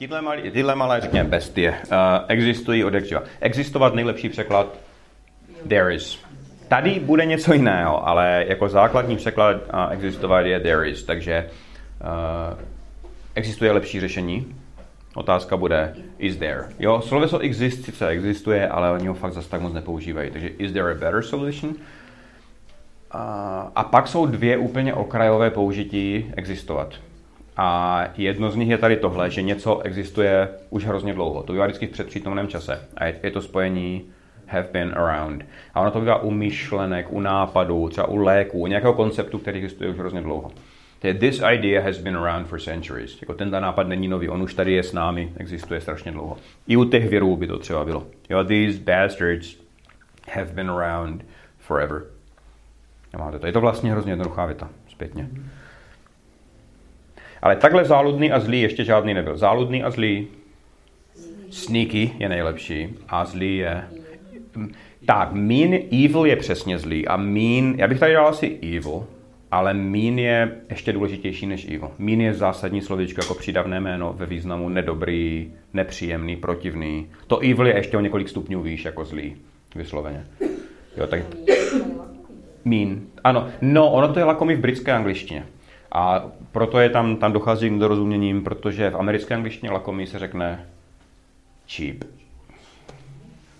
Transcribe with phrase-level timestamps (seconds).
[0.00, 1.96] Tyhle malé, tyhle malé řekněme, bestie, uh,
[2.28, 3.04] existují od jak
[3.40, 4.78] Existovat nejlepší překlad
[5.68, 6.18] there is.
[6.68, 11.50] Tady bude něco jiného, ale jako základní překlad uh, existovat je there is, takže
[12.00, 12.58] uh,
[13.34, 14.56] existuje lepší řešení.
[15.14, 16.64] Otázka bude, is there.
[16.78, 20.30] Jo, sloveso exist sice existuje, ale oni ho fakt zase tak moc nepoužívají.
[20.30, 21.74] Takže is there a better solution?
[23.10, 26.94] A, a pak jsou dvě úplně okrajové použití existovat.
[27.56, 31.42] A jedno z nich je tady tohle, že něco existuje už hrozně dlouho.
[31.42, 32.88] To bývá vždycky v předpřítomném čase.
[32.96, 34.04] A je, je to spojení
[34.46, 35.44] have been around.
[35.74, 39.58] A ono to bývá u myšlenek, u nápadů, třeba u léků, u nějakého konceptu, který
[39.58, 40.50] existuje už hrozně dlouho.
[41.00, 43.22] This idea has been around for centuries.
[43.22, 46.36] Jako tento nápad není nový, on už tady je s námi, existuje strašně dlouho.
[46.68, 48.06] I u těch virů by to třeba bylo.
[48.30, 49.56] Jo, these bastards
[50.32, 51.24] have been around
[51.58, 52.02] forever.
[53.18, 53.46] Máte to.
[53.46, 55.28] Je to vlastně hrozně jednoduchá věta, zpětně.
[57.42, 59.36] Ale takhle záludný a zlý ještě žádný nebyl.
[59.36, 60.28] Záludný a zlý,
[61.50, 63.82] sneaky je nejlepší a zlý je...
[65.06, 65.74] Tak, mean,
[66.04, 69.06] evil je přesně zlý a mean, já bych tady dal asi evil,
[69.50, 71.90] ale mean je ještě důležitější než evil.
[71.98, 77.06] Mean je zásadní slovíčko jako přídavné jméno ve významu nedobrý, nepříjemný, protivný.
[77.26, 79.36] To evil je ještě o několik stupňů výš jako zlý,
[79.76, 80.26] vysloveně.
[80.96, 81.22] Jo, tak...
[82.64, 83.00] Mean.
[83.24, 85.46] Ano, no, ono to je lakomý v britské angličtině.
[85.92, 90.66] A proto je tam, tam dochází k dorozuměním, protože v americké angličtině lakomý se řekne
[91.68, 91.96] cheap.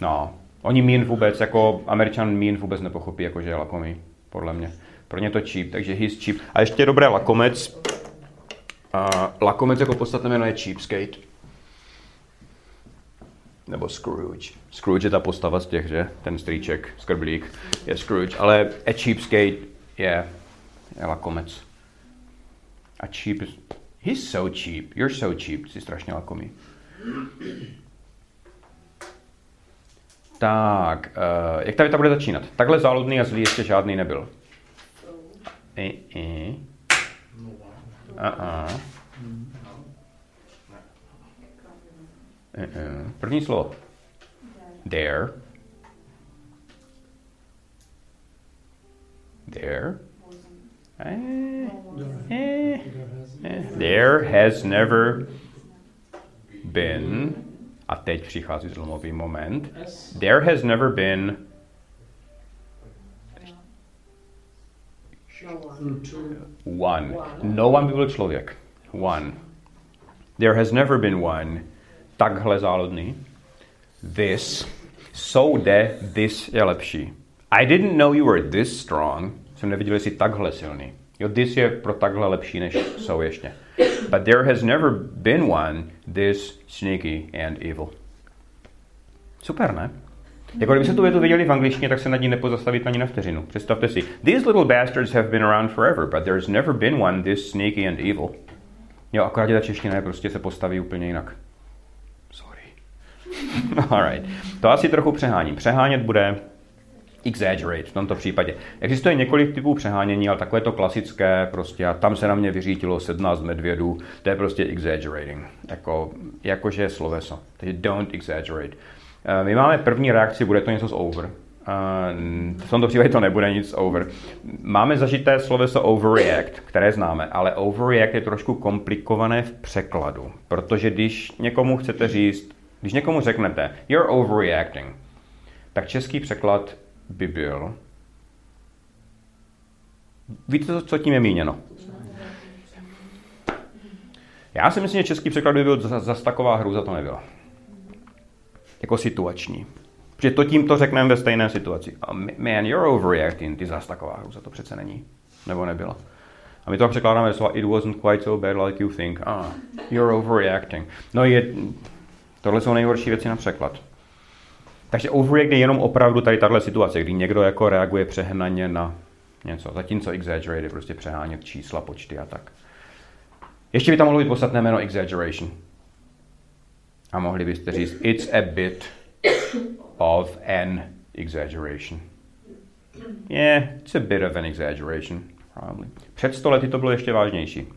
[0.00, 3.96] No, oni mean vůbec, jako američan mean vůbec nepochopí, jako že je lakomý,
[4.30, 4.72] podle mě.
[5.08, 6.36] Pro ně to cheap, takže he's cheap.
[6.54, 7.80] A ještě dobré lakomec.
[8.92, 11.18] A lakomec jako podstatné jméno je cheapskate.
[13.68, 14.50] Nebo Scrooge.
[14.70, 16.10] Scrooge je ta postava z těch, že?
[16.22, 17.52] Ten strýček, skrblík
[17.86, 18.36] je Scrooge.
[18.36, 19.56] Ale a cheapskate
[19.98, 20.28] je,
[20.98, 21.69] je lakomec.
[23.00, 23.42] A cheap.
[23.98, 24.96] He's so cheap.
[24.96, 25.66] You're so cheap.
[25.66, 26.50] Jsi strašně lakomý.
[30.38, 32.42] Tak, uh, jak ta věta bude začínat?
[32.56, 34.28] Takhle záludný a zlý ještě žádný nebyl.
[35.76, 36.56] I, i.
[38.12, 38.80] Uh-uh.
[42.58, 43.12] Uh-uh.
[43.20, 43.74] První slovo.
[44.90, 45.28] There.
[49.52, 50.09] There.
[51.04, 51.68] Eh,
[52.30, 52.80] eh,
[53.44, 53.62] eh.
[53.78, 55.28] There has never
[56.64, 57.34] been.
[57.88, 59.72] A teď přichází zlomový moment.
[60.18, 61.36] There has never been
[66.64, 67.16] One.
[67.42, 68.56] No one by byl člověk.
[68.92, 69.32] One.
[70.38, 71.62] There has never been one.
[72.16, 73.16] Takhle záludný.
[74.14, 74.68] This.
[75.12, 77.12] So de, this je lepší.
[77.50, 79.39] I didn't know you were this strong.
[79.60, 80.92] Jsem neviděl, jsi takhle silný.
[81.18, 83.52] Jo, this je pro takhle lepší než so ještě.
[84.10, 87.88] But there has never been one this sneaky and evil.
[89.42, 89.90] Super, ne?
[90.58, 93.42] Jako kdybyste tu větu viděli v angličtině, tak se nad ní nepozastavit ani na vteřinu.
[93.42, 97.50] Představte si, these little bastards have been around forever, but there's never been one this
[97.50, 98.30] sneaky and evil.
[99.12, 101.36] Jo, akorát ta čeština je prostě se postaví úplně jinak.
[102.32, 102.62] Sorry.
[103.90, 104.30] Alright.
[104.60, 105.56] To asi trochu přeháním.
[105.56, 106.49] Přehánět bude
[107.24, 108.54] exaggerate v tomto případě.
[108.80, 113.00] Existuje několik typů přehánění, ale takové to klasické, prostě a tam se na mě vyřítilo
[113.00, 116.10] 17 medvědů, to je prostě exaggerating, jako,
[116.44, 117.38] jakože sloveso.
[117.56, 118.76] Takže don't exaggerate.
[119.24, 121.30] Eh, my máme první reakci, bude to něco z over.
[121.68, 124.06] Eh, v tomto případě to nebude nic over.
[124.62, 131.32] Máme zažité sloveso overreact, které známe, ale overreact je trošku komplikované v překladu, protože když
[131.38, 134.96] někomu chcete říct, když někomu řeknete you're overreacting,
[135.72, 136.76] tak český překlad
[137.10, 137.74] by byl
[140.48, 141.58] Víte, co tím je míněno?
[144.54, 147.22] Já si myslím, že český překlad by byl zase zas taková hruza, to nebyla
[148.82, 149.66] jako situační.
[150.16, 151.96] Protože to tímto řekneme ve stejné situaci.
[152.38, 155.04] Man, you're overreacting, ty zás taková hruza, to přece není.
[155.46, 155.96] Nebo nebyla.
[156.66, 159.20] A my to překládáme slova it wasn't quite so bad like you think.
[159.26, 159.46] Ah,
[159.90, 160.88] you're overreacting.
[161.14, 161.54] No je,
[162.40, 163.80] tohle jsou nejhorší věci na překlad.
[164.90, 168.94] Takže overreact je jenom opravdu tady tahle situace, kdy někdo jako reaguje přehnaně na
[169.44, 172.52] něco, zatímco exaggerate je prostě přehánět čísla, počty a tak.
[173.72, 175.50] Ještě by tam mohlo být podstatné jméno exaggeration.
[177.12, 178.84] A mohli byste říct, it's a bit
[179.96, 180.82] of an
[181.14, 182.00] exaggeration.
[183.28, 185.22] Yeah, it's a bit of an exaggeration,
[185.54, 185.88] probably.
[186.14, 187.68] Před sto lety to bylo ještě vážnější.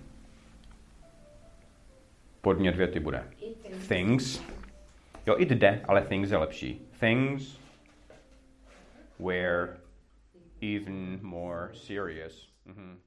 [2.42, 3.24] Podmět věty bude.
[3.88, 4.52] Things.
[5.25, 6.81] Jo, it jde, ale things je lepší.
[6.99, 7.57] Things
[9.19, 9.77] were
[10.61, 12.47] even more serious.
[12.67, 12.97] Mm-hmm.